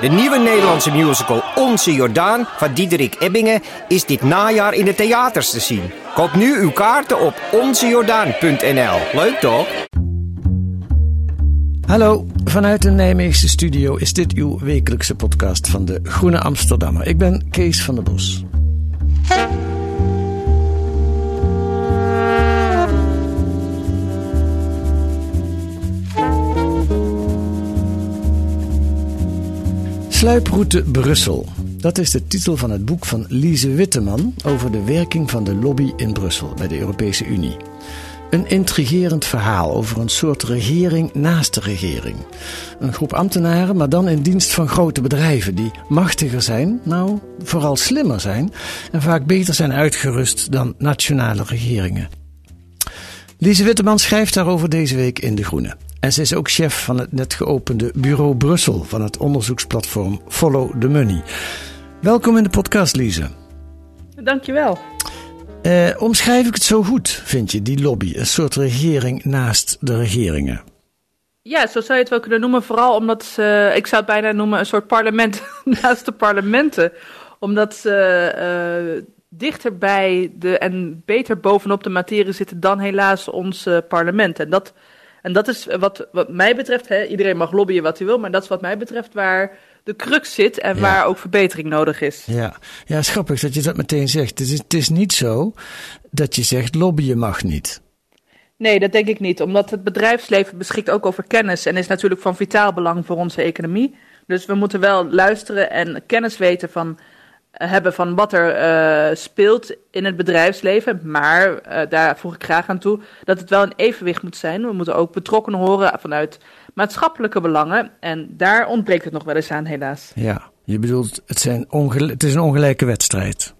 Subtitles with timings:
[0.00, 5.50] De nieuwe Nederlandse musical Onze Jordaan van Diederik Ebbingen is dit najaar in de theaters
[5.50, 5.82] te zien.
[6.14, 8.98] Koop nu uw kaarten op onzejordaan.nl.
[9.12, 9.66] Leuk toch?
[11.86, 17.06] Hallo, vanuit de Nijmeegse studio is dit uw wekelijkse podcast van de Groene Amsterdammer.
[17.06, 18.44] Ik ben Kees van der Bos.
[30.22, 31.46] Sluiproute Brussel.
[31.76, 35.54] Dat is de titel van het boek van Lise Witteman over de werking van de
[35.54, 37.56] lobby in Brussel bij de Europese Unie.
[38.30, 42.16] Een intrigerend verhaal over een soort regering naast de regering.
[42.80, 47.76] Een groep ambtenaren, maar dan in dienst van grote bedrijven die machtiger zijn, nou, vooral
[47.76, 48.52] slimmer zijn
[48.92, 52.08] en vaak beter zijn uitgerust dan nationale regeringen.
[53.38, 55.76] Lise Witteman schrijft daarover deze week in De Groene.
[56.02, 60.80] En ze is ook chef van het net geopende Bureau Brussel van het onderzoeksplatform Follow
[60.80, 61.22] the Money.
[62.00, 63.28] Welkom in de podcast, Lise.
[64.22, 64.78] Dankjewel.
[65.62, 68.12] Eh, omschrijf ik het zo goed, vind je, die lobby?
[68.16, 70.62] Een soort regering naast de regeringen.
[71.42, 72.62] Ja, zo zou je het wel kunnen noemen.
[72.62, 75.42] Vooral omdat ze, ik zou het bijna noemen, een soort parlement
[75.82, 76.92] naast de parlementen.
[77.38, 77.94] Omdat ze
[78.36, 84.38] eh, dichter bij de en beter bovenop de materie zitten dan helaas ons parlement.
[84.38, 84.72] En dat,
[85.22, 88.30] en dat is wat, wat mij betreft, hè, iedereen mag lobbyen wat hij wil, maar
[88.30, 90.80] dat is wat mij betreft waar de crux zit en Ja.
[90.80, 92.24] waar ook verbetering nodig is.
[92.26, 94.38] Ja, ja grappig dat je dat meteen zegt.
[94.38, 95.52] Het is, het is niet zo
[96.10, 97.80] dat je zegt lobbyen mag niet.
[98.56, 99.40] Nee, dat denk ik niet.
[99.42, 103.42] Omdat het bedrijfsleven beschikt ook over kennis en is natuurlijk van vitaal belang voor onze
[103.42, 103.94] economie.
[104.26, 106.98] Dus we moeten wel luisteren en kennis weten van,
[107.52, 111.00] hebben van wat er eh, speelt in het bedrijfsleven.
[111.04, 114.62] Maar eh, daar voeg ik graag aan toe dat het wel een evenwicht moet zijn.
[114.62, 116.38] We moeten ook betrokken horen vanuit
[116.74, 117.90] maatschappelijke belangen.
[118.00, 120.12] En daar ontbreekt het nog wel eens aan, helaas.
[120.14, 123.54] Ja, je bedoelt, het, zijn het is een ongelijke wedstrijd.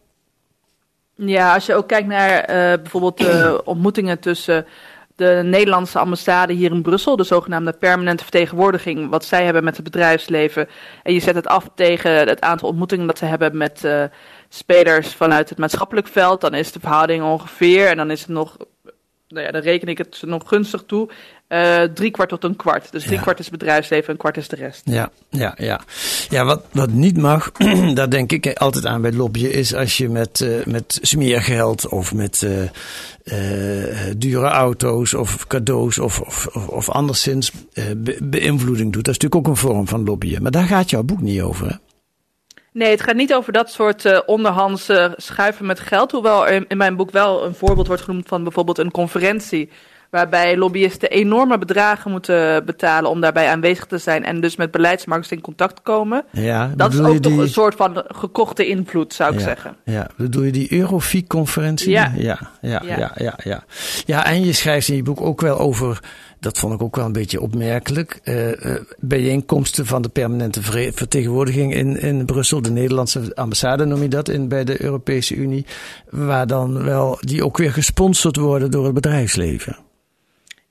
[1.14, 4.66] Ja, als je ook kijkt naar eh, bijvoorbeeld de ontmoetingen tussen
[5.16, 9.84] de Nederlandse ambassade hier in Brussel, de zogenaamde permanente vertegenwoordiging, wat zij hebben met het
[9.84, 10.68] bedrijfsleven.
[11.02, 14.04] En je zet het af tegen het aantal ontmoetingen dat ze hebben met eh,
[14.48, 18.56] spelers vanuit het maatschappelijk veld, dan is de verhouding ongeveer, en dan is het nog,
[19.28, 21.10] nou ja, dan reken ik het nog gunstig toe,
[21.52, 22.92] eh drie kwart tot een kwart.
[22.92, 23.22] Dus drie Ja.
[23.22, 24.82] kwart is bedrijfsleven en een kwart is de rest.
[24.84, 25.80] Ja, ja, ja.
[26.28, 27.52] Ja, wat, wat niet mag,
[27.94, 32.14] daar denk ik altijd aan bij lobbyen, is als je met, eh, met smeergeld of
[32.14, 33.36] met eh,
[34.16, 37.52] dure auto's of cadeaus of, of, of, of anderszins
[37.96, 39.04] be- beïnvloeding doet.
[39.04, 40.42] Dat is natuurlijk ook een vorm van lobbyen.
[40.42, 41.74] Maar daar gaat jouw boek niet over, hè?
[42.72, 46.10] Nee, het gaat niet over dat soort eh onderhands schuiven met geld.
[46.10, 49.70] Hoewel in, in mijn boek wel een voorbeeld wordt genoemd van bijvoorbeeld een conferentie.
[50.12, 54.24] Waarbij lobbyisten enorme bedragen moeten betalen om daarbij aanwezig te zijn.
[54.24, 56.24] En dus met beleidsmakers in contact te komen.
[56.30, 59.76] Ja, Dat is ook toch een soort van gekochte invloed, zou ik ja, zeggen.
[59.84, 61.90] Ja, bedoel je die Eurofiek-conferentie?
[61.90, 62.12] Ja.
[62.16, 63.12] Ja, ja, ja,
[63.44, 63.64] Ja.
[64.04, 66.00] ja, en je schrijft in je boek ook wel over,
[66.40, 70.62] dat vond ik ook wel een beetje opmerkelijk, eh, eh, bijeenkomsten van de permanente
[70.92, 75.66] vertegenwoordiging in, in Brussel, de Nederlandse ambassade noem je dat, in, bij de Europese Unie,
[76.10, 79.76] waar dan wel, die ook weer gesponsord worden door het bedrijfsleven.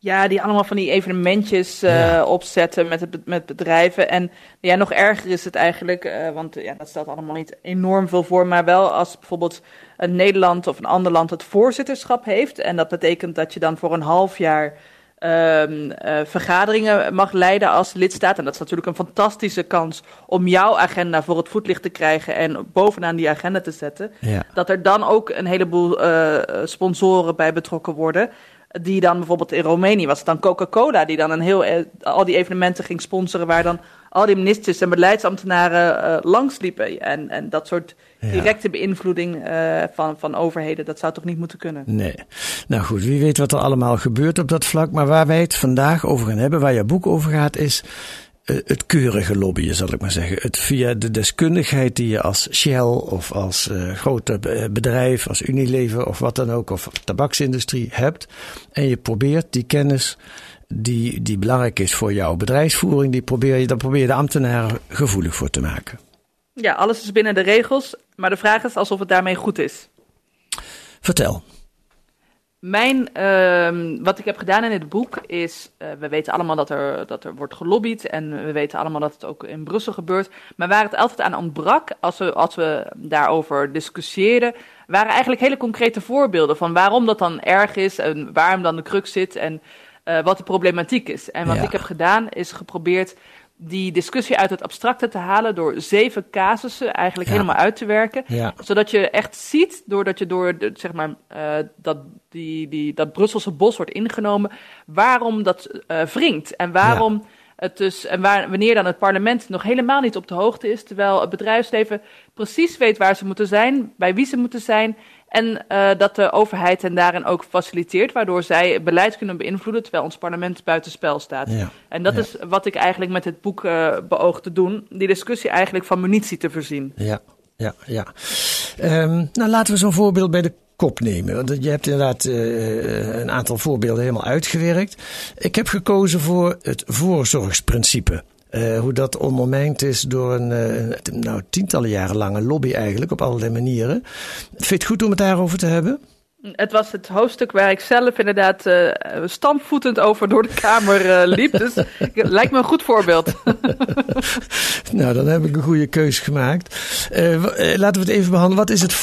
[0.03, 2.23] Ja, die allemaal van die evenementjes eh, Ja.
[2.25, 4.09] opzetten met, het, met bedrijven.
[4.09, 8.07] En ja, nog erger is het eigenlijk, eh, want ja, dat stelt allemaal niet enorm
[8.07, 8.47] veel voor.
[8.47, 9.61] Maar wel als bijvoorbeeld
[9.97, 12.59] een Nederland of een ander land het voorzitterschap heeft.
[12.59, 14.73] En dat betekent dat je dan voor een half jaar
[15.17, 18.37] ehm, eh, vergaderingen mag leiden als lidstaat.
[18.37, 22.35] En dat is natuurlijk een fantastische kans om jouw agenda voor het voetlicht te krijgen
[22.35, 24.11] en bovenaan die agenda te zetten.
[24.19, 24.43] Ja.
[24.53, 25.99] Dat er dan ook een heleboel
[26.63, 28.29] sponsoren bij betrokken worden.
[28.81, 32.25] Die dan bijvoorbeeld in Roemenië was het dan Coca-Cola, die dan een heel, eh, al
[32.25, 33.79] die evenementen ging sponsoren, waar dan
[34.09, 36.99] al die ministers en beleidsambtenaren eh langsliepen.
[36.99, 38.31] En, en dat soort Ja.
[38.31, 41.83] directe beïnvloeding eh, van, van overheden, dat zou toch niet moeten kunnen?
[41.85, 42.15] Nee.
[42.67, 44.91] Nou goed, wie weet wat er allemaal gebeurt op dat vlak.
[44.91, 47.83] Maar waar wij het vandaag over gaan hebben, waar je boek over gaat, is
[48.43, 50.37] het keurige lobbyen, zal ik maar zeggen.
[50.41, 55.41] Het via de deskundigheid die je als Shell of als eh grote eh, bedrijf, als
[55.41, 58.27] Unilever of wat dan ook, of tabaksindustrie hebt.
[58.71, 60.17] En je probeert die kennis
[60.67, 64.79] die, die belangrijk is voor jouw bedrijfsvoering, die probeer je, daar probeer je de ambtenaren
[64.87, 65.99] gevoelig voor te maken.
[66.53, 69.87] Ja, alles is binnen de regels, maar de vraag is alsof het daarmee goed is.
[71.01, 71.43] Vertel.
[72.61, 76.69] Mijn, ehm, wat ik heb gedaan in het boek is, uh, we weten allemaal dat
[76.69, 80.29] er, dat er wordt gelobbyd en we weten allemaal dat het ook in Brussel gebeurt.
[80.55, 84.53] Maar waar het altijd aan ontbrak, als we, als we daarover discussieerden,
[84.87, 88.81] waren eigenlijk hele concrete voorbeelden van waarom dat dan erg is en waarom dan de
[88.81, 89.61] crux zit en
[90.05, 91.31] uh, wat de problematiek is.
[91.31, 91.61] En wat Ja.
[91.61, 93.15] ik heb gedaan is geprobeerd
[93.63, 97.35] die discussie uit het abstracte te halen door zeven casussen eigenlijk Ja.
[97.35, 98.53] helemaal uit te werken Ja.
[98.59, 101.97] zodat je echt ziet, doordat je door de, zeg maar, eh, dat,
[102.29, 104.51] die, die, dat Brusselse bos wordt ingenomen,
[104.85, 106.55] waarom dat eh wringt.
[106.55, 107.25] En waarom
[107.55, 110.83] het dus, en waar, wanneer dan het parlement nog helemaal niet op de hoogte is,
[110.83, 112.01] terwijl het bedrijfsleven
[112.33, 114.97] precies weet waar ze moeten zijn, bij wie ze moeten zijn.
[115.31, 120.03] En eh, dat de overheid hen daarin ook faciliteert, waardoor zij beleid kunnen beïnvloeden, terwijl
[120.03, 121.51] ons parlement buitenspel staat.
[121.51, 121.69] Ja.
[121.89, 122.19] En dat Ja.
[122.19, 125.99] is wat ik eigenlijk met het boek eh beoog te doen, die discussie eigenlijk van
[125.99, 126.93] munitie te voorzien.
[126.95, 127.19] Ja,
[127.57, 128.05] ja, ja.
[128.77, 131.35] Ehm, nou, laten we zo'n voorbeeld bij de kop nemen.
[131.35, 135.01] Want je hebt inderdaad eh, een aantal voorbeelden helemaal uitgewerkt.
[135.37, 138.23] Ik heb gekozen voor het voorzorgsprincipe.
[138.51, 143.11] Eh, hoe dat ondermijnd is door een, eh, een nou, tientallen jaren lange lobby eigenlijk
[143.11, 144.03] op allerlei manieren.
[144.49, 145.99] Vind je het goed om het daarover te hebben?
[146.41, 148.91] Het was het hoofdstuk waar ik zelf inderdaad eh
[149.25, 151.57] stampvoetend over door de kamer liep.
[151.57, 151.75] Dus
[152.13, 153.33] het lijkt me een goed voorbeeld.
[154.91, 156.75] Nou, dan heb ik een goede keus gemaakt.
[157.75, 158.65] Laten we het even behandelen.
[158.65, 158.93] Wat is het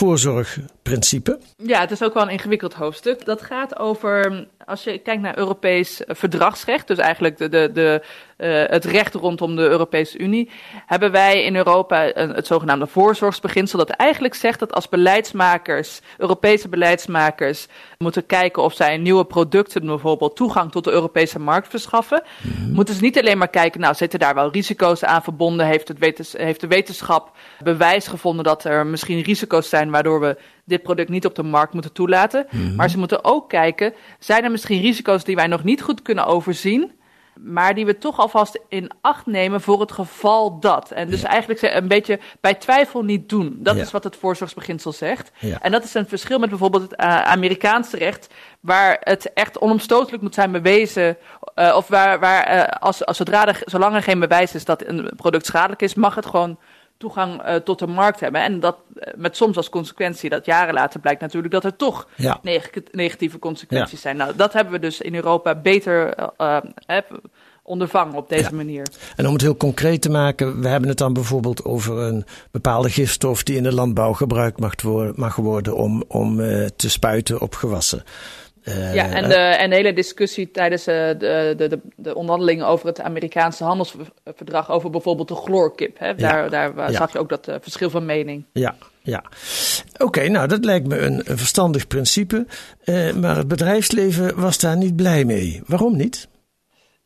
[0.88, 1.38] voorzorgprincipe?
[1.56, 3.24] Ja, het is ook wel een ingewikkeld hoofdstuk.
[3.24, 8.02] Dat gaat over, als je kijkt naar Europees verdragsrecht, dus eigenlijk de, de, de,
[8.36, 10.50] eh, het recht rondom de Europese Unie,
[10.86, 13.78] hebben wij in Europa een, het zogenaamde voorzorgsbeginsel.
[13.78, 17.66] Dat eigenlijk zegt dat als beleidsmakers, Europese beleidsmakers,
[17.98, 22.22] moeten kijken of zij nieuwe producten, bijvoorbeeld toegang tot de Europese markt verschaffen,
[22.72, 25.98] moeten ze niet alleen maar kijken, nou zitten daar wel risico's aan verbonden, heeft, het
[25.98, 30.36] wetens, heeft de wetenschap bewijs gevonden dat er misschien risico's zijn waardoor we
[30.68, 32.46] dit product niet op de markt moeten toelaten.
[32.76, 36.26] Maar ze moeten ook kijken, zijn er misschien risico's die wij nog niet goed kunnen
[36.26, 36.92] overzien,
[37.40, 40.90] maar die we toch alvast in acht nemen voor het geval dat.
[40.90, 43.56] En dus eigenlijk ze- een beetje bij twijfel niet doen.
[43.60, 43.82] Dat Ja.
[43.82, 45.30] is wat het voorzorgsbeginsel zegt.
[45.38, 45.58] Ja.
[45.62, 50.22] En dat is een verschil met bijvoorbeeld het eh, Amerikaanse recht, waar het echt onomstotelijk
[50.22, 51.16] moet zijn bewezen,
[51.54, 54.86] eh, of waar, waar eh, als, als zodra er, zolang er geen bewijs is dat
[54.86, 56.58] een product schadelijk is, mag het gewoon
[56.98, 58.40] toegang eh, tot de markt hebben.
[58.42, 62.08] En dat eh, met soms als consequentie dat jaren later blijkt natuurlijk dat er toch
[62.16, 62.38] Ja.
[62.42, 64.16] neg- negatieve consequenties zijn.
[64.16, 66.56] Nou, dat hebben we dus in Europa beter eh,
[67.62, 68.56] ondervangen op deze Ja.
[68.56, 68.86] manier.
[69.16, 72.90] En om het heel concreet te maken, we hebben het dan bijvoorbeeld over een bepaalde
[72.90, 76.36] gifstof die in de landbouw gebruikt mag worden, mag worden om, om
[76.76, 78.02] te spuiten op gewassen.
[78.68, 82.66] Eh, Ja, en de, en de hele discussie tijdens eh, de, de, de, de onderhandelingen
[82.66, 85.98] over het Amerikaanse handelsverdrag over bijvoorbeeld de chloorkip.
[85.98, 86.14] Hè?
[86.14, 86.92] Daar, daar Ja.
[86.92, 88.44] zag je ook dat eh, verschil van mening.
[88.52, 89.24] Ja, ja.
[89.98, 92.46] Oké, nou dat lijkt me een, een verstandig principe.
[92.84, 95.60] Eh, maar het bedrijfsleven was daar niet blij mee.
[95.66, 96.28] Waarom niet?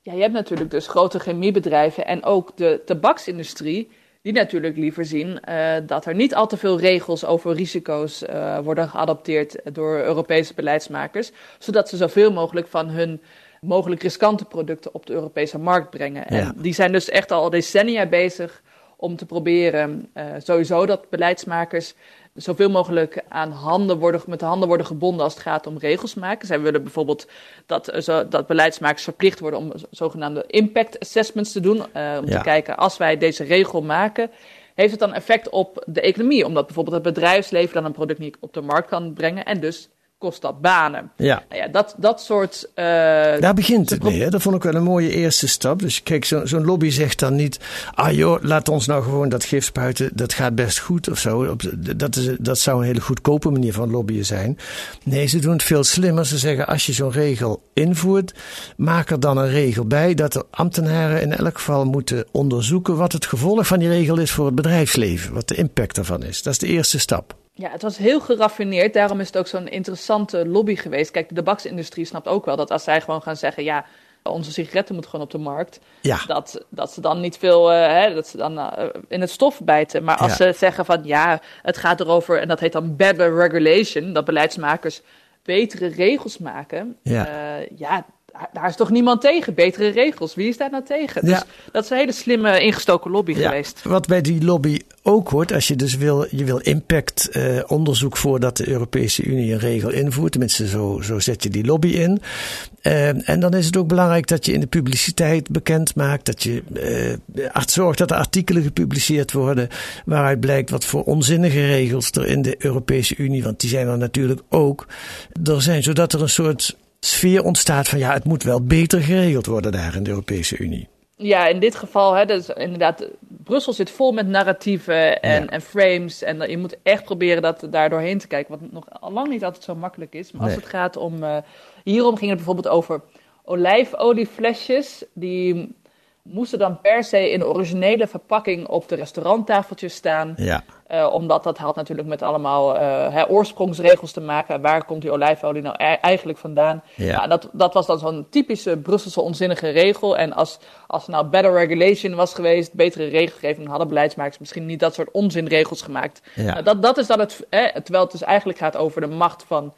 [0.01, 3.91] Ja, je hebt natuurlijk dus grote chemiebedrijven en ook de tabaksindustrie,
[4.23, 8.59] die natuurlijk liever zien eh, dat er niet al te veel regels over risico's eh,
[8.59, 13.21] worden geadopteerd door Europese beleidsmakers, zodat ze zoveel mogelijk van hun
[13.61, 16.25] mogelijk riskante producten op de Europese markt brengen.
[16.29, 16.39] Ja.
[16.39, 18.63] En die zijn dus echt al decennia bezig
[18.97, 21.95] om te proberen eh, sowieso dat beleidsmakers
[22.35, 26.15] zoveel mogelijk aan handen worden, met de handen worden gebonden als het gaat om regels
[26.15, 26.47] maken.
[26.47, 27.27] Zij willen bijvoorbeeld
[27.67, 31.79] dat, eh, zo, dat beleidsmakers verplicht worden om zo- zogenaamde impact assessments te doen.
[31.93, 32.37] eh, om Ja.
[32.39, 34.31] te kijken, als wij deze regel maken,
[34.75, 36.47] heeft het dan effect op de economie?
[36.47, 39.89] Omdat bijvoorbeeld het bedrijfsleven dan een product niet op de markt kan brengen en dus
[40.23, 41.11] kost dat banen.
[41.17, 41.43] Ja.
[41.49, 42.69] Nou ja, dat, dat soort...
[42.75, 42.85] eh,
[43.41, 44.23] Daar begint het mee.
[44.23, 44.29] Hè?
[44.31, 45.79] Dat vond ik wel een mooie eerste stap.
[45.79, 47.61] Dus kijk, zo- zo'n lobby zegt dan niet...
[47.95, 50.11] ah joh, laat ons nou gewoon dat gif spuiten.
[50.15, 51.57] Dat gaat best goed of zo.
[51.97, 54.59] Dat, is, dat zou een hele goedkope manier van lobbyen zijn.
[55.05, 56.27] Nee, ze doen het veel slimmer.
[56.27, 58.35] Ze zeggen, als je zo'n regel invoert...
[58.77, 60.15] maak er dan een regel bij...
[60.15, 62.97] dat de ambtenaren in elk geval moeten onderzoeken...
[62.97, 65.35] wat het gevolg van die regel is voor het bedrijfsleven.
[65.35, 66.43] Wat de impact daarvan is.
[66.43, 67.35] Dat is de eerste stap.
[67.55, 68.93] Ja, het was heel geraffineerd.
[68.95, 71.11] Daarom is het ook zo'n interessante lobby geweest.
[71.11, 73.85] Kijk, de tabaksindustrie snapt ook wel dat als zij gewoon gaan zeggen: ja,
[74.23, 75.81] onze sigaretten moeten gewoon op de markt.
[76.01, 76.19] Ja.
[76.27, 79.61] Dat, dat ze dan niet veel, eh, hè, dat ze dan eh, in het stof
[79.65, 80.05] bijten.
[80.05, 80.53] Maar als Ja.
[80.53, 85.01] ze zeggen van ja, het gaat erover, en dat heet dan better regulation, dat beleidsmakers
[85.43, 86.97] betere regels maken.
[87.03, 87.27] Ja.
[87.27, 88.05] eh, ja
[88.53, 89.55] daar is toch niemand tegen?
[89.55, 90.35] Betere regels.
[90.35, 91.27] Wie is daar nou tegen?
[91.27, 91.35] Ja.
[91.35, 93.83] Dus dat is een hele slimme ingestoken lobby Ja, geweest.
[93.83, 98.17] Wat bij die lobby ook hoort, als je dus wil, je wil impact eh, onderzoek
[98.17, 100.33] voordat de Europese Unie een regel invoert.
[100.33, 102.21] Tenminste, zo, zo zet je die lobby in.
[102.81, 106.27] Eh, en dan is het ook belangrijk dat je in de publiciteit bekend maakt.
[106.27, 106.63] Dat je
[107.35, 109.69] eh, zorgt dat er artikelen gepubliceerd worden.
[110.05, 113.43] waaruit blijkt wat voor onzinnige regels er in de Europese Unie.
[113.43, 114.87] Want die zijn er natuurlijk ook.
[115.45, 119.47] Er zijn, zodat er een soort sfeer ontstaat van ja, het moet wel beter geregeld
[119.47, 120.89] worden daar in de Europese Unie.
[121.17, 123.07] Ja, in dit geval, hè, dus inderdaad,
[123.45, 125.49] Brussel zit vol met narratieven en, Ja.
[125.49, 126.23] en frames.
[126.23, 129.65] En je moet echt proberen dat, daar doorheen te kijken, wat nog lang niet altijd
[129.65, 130.33] zo makkelijk is.
[130.33, 131.37] Maar als het gaat om, eh,
[131.85, 133.01] hierom ging het bijvoorbeeld over
[133.45, 135.05] olijfolieflesjes.
[135.13, 135.75] Die
[136.23, 140.35] moesten dan per se in de originele verpakking op de restauranttafeltjes staan.
[140.37, 140.65] Ja.
[140.87, 142.75] Eh, omdat dat had natuurlijk met allemaal
[143.11, 144.61] hè, oorsprongsregels te maken.
[144.61, 146.83] Waar komt die olijfolie nou e- eigenlijk vandaan?
[146.95, 147.17] Ja.
[147.17, 150.17] Nou, dat, dat was dan zo'n typische Brusselse onzinnige regel.
[150.17, 154.95] En als, als nou better regulation was geweest, betere regelgeving, hadden beleidsmakers misschien niet dat
[154.95, 156.23] soort onzinregels gemaakt.
[156.35, 156.43] Ja.
[156.53, 159.45] Nou, dat, dat is dan het, hè, terwijl het dus eigenlijk gaat over de macht
[159.47, 159.75] van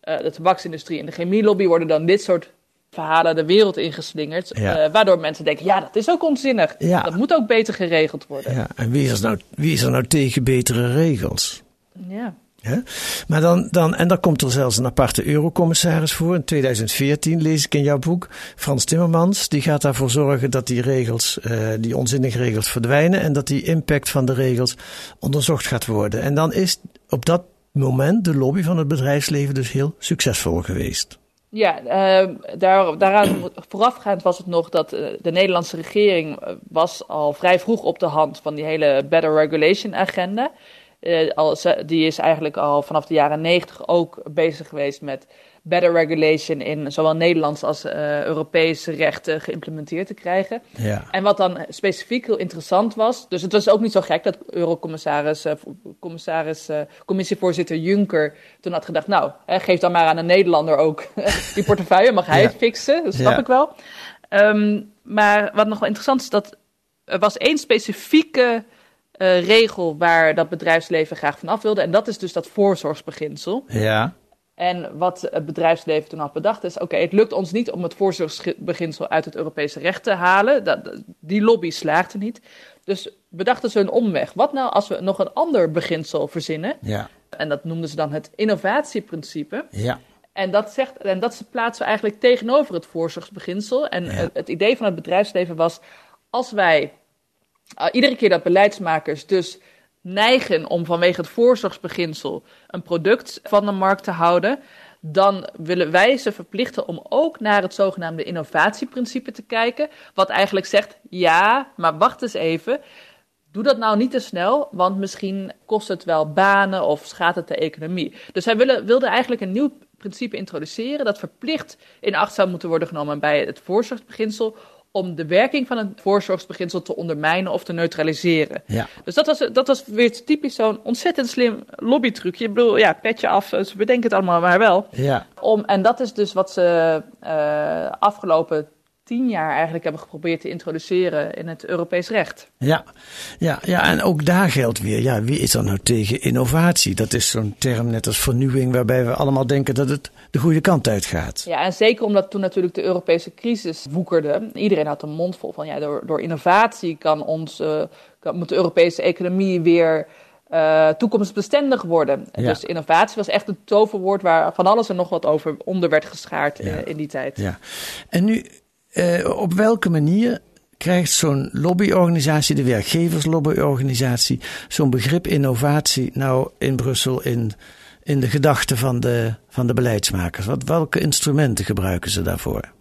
[0.00, 2.50] eh, de tabaksindustrie en de chemielobby, worden dan dit soort
[2.90, 4.50] verhalen de wereld ingeslingerd.
[4.54, 4.76] Ja.
[4.78, 6.74] eh, waardoor mensen denken, ja, dat is ook onzinnig.
[6.78, 7.02] Ja.
[7.02, 8.54] Dat moet ook beter geregeld worden.
[8.54, 11.62] Ja, en wie is er nou, wie is er nou tegen betere regels?
[12.08, 12.34] ja.
[12.60, 12.76] Hè?
[13.28, 16.34] Maar dan, dan, en dan komt er zelfs een aparte eurocommissaris voor.
[16.34, 18.28] In 2014 lees ik in jouw boek.
[18.56, 23.20] Frans Timmermans, die gaat daarvoor zorgen dat die regels, eh, die onzinnige regels verdwijnen.
[23.20, 24.76] En dat die impact van de regels
[25.18, 26.22] onderzocht gaat worden.
[26.22, 26.78] En dan is
[27.08, 27.42] op dat
[27.72, 31.18] moment de lobby van het bedrijfsleven dus heel succesvol geweest.
[31.50, 37.08] Ja, eh, daar, daaraan voorafgaand was het nog dat eh, de Nederlandse regering eh, was
[37.08, 40.52] al vrij vroeg op de hand van die hele Better Regulation agenda.
[41.00, 45.26] Eh, al, die is eigenlijk al vanaf de jaren negentig ook bezig geweest met
[45.68, 50.62] better regulation in zowel Nederlands als eh Europese rechten geïmplementeerd te krijgen.
[50.76, 51.04] Ja.
[51.10, 54.38] En wat dan specifiek heel interessant was, dus het was ook niet zo gek dat
[54.50, 55.52] Eurocommissaris, eh,
[56.00, 60.76] commissaris, eh, commissievoorzitter Juncker toen had gedacht, nou, hè, geef dan maar aan een Nederlander
[60.76, 61.06] ook
[61.54, 62.46] die portefeuille, mag hij Ja.
[62.46, 63.38] het fixen, dat snap Ja.
[63.38, 63.72] ik wel.
[64.28, 66.56] Ehm, maar wat nog wel interessant is, dat
[67.04, 68.64] er was één specifieke
[69.40, 73.64] regel waar dat bedrijfsleven graag van af wilde, en dat is dus dat voorzorgsbeginsel.
[73.68, 74.14] Ja.
[74.58, 77.94] En wat het bedrijfsleven toen had bedacht is: oké, het lukt ons niet om het
[77.94, 80.64] voorzorgsbeginsel uit het Europese recht te halen.
[80.64, 82.40] Dat, die lobby slaagde niet.
[82.84, 84.32] Dus bedachten ze een omweg.
[84.32, 86.76] Wat nou als we nog een ander beginsel verzinnen?
[86.80, 87.08] Ja.
[87.30, 89.66] En dat noemden ze dan het innovatieprincipe.
[89.70, 90.00] Ja.
[90.32, 93.88] En dat, zegt, en dat plaatsen we eigenlijk tegenover het voorzorgsbeginsel.
[93.88, 95.80] En het, het idee van het bedrijfsleven was:
[96.30, 96.92] als wij
[97.80, 99.58] uh, iedere keer dat beleidsmakers dus
[100.12, 104.58] neigen om vanwege het voorzorgsbeginsel een product van de markt te houden,
[105.00, 109.88] dan willen wij ze verplichten om ook naar het zogenaamde innovatieprincipe te kijken.
[110.14, 112.80] Wat eigenlijk zegt: ja, maar wacht eens even.
[113.52, 117.48] Doe dat nou niet te snel, want misschien kost het wel banen of schaadt het
[117.48, 118.14] de economie.
[118.32, 122.68] Dus zij willen, wilden eigenlijk een nieuw principe introduceren dat verplicht in acht zou moeten
[122.68, 124.56] worden genomen bij het voorzorgsbeginsel
[124.90, 128.62] om de werking van het voorzorgsbeginsel te ondermijnen of te neutraliseren.
[128.66, 128.86] Ja.
[129.04, 132.44] Dus dat was, dat was weer typisch zo'n ontzettend slim lobbytrucje.
[132.44, 134.86] Ik bedoel, ja, petje af, ze bedenken het allemaal maar wel.
[134.90, 135.26] Ja.
[135.40, 138.68] Om, en dat is dus wat ze uh, afgelopen
[139.08, 142.50] tien jaar eigenlijk hebben geprobeerd te introduceren in het Europees recht.
[142.58, 142.84] Ja,
[143.38, 146.94] ja, ja, en ook daar geldt weer, ja, wie is er nou tegen innovatie?
[146.94, 150.60] Dat is zo'n term net als vernieuwing, waarbij we allemaal denken dat het de goede
[150.60, 151.42] kant uitgaat.
[151.46, 154.50] Ja, en zeker omdat toen natuurlijk de Europese crisis woekerde.
[154.54, 157.82] Iedereen had een mond vol van, ja, door, door innovatie kan, ons, uh,
[158.20, 160.06] kan, moet de Europese economie weer
[160.50, 162.26] uh, toekomstbestendig worden.
[162.32, 162.42] Ja.
[162.42, 166.04] Dus innovatie was echt een toverwoord waar van alles en nog wat over onder werd
[166.04, 166.64] geschaard ja.
[166.64, 167.36] uh, in die tijd.
[167.36, 167.58] Ja,
[168.08, 168.44] en nu...
[168.94, 170.40] Uh, op welke manier
[170.76, 177.52] krijgt zo'n lobbyorganisatie, de werkgeverslobbyorganisatie, zo'n begrip innovatie nou in Brussel in,
[178.02, 180.46] in de gedachten van de, van de beleidsmakers?
[180.46, 182.76] Wat, welke instrumenten gebruiken ze daarvoor?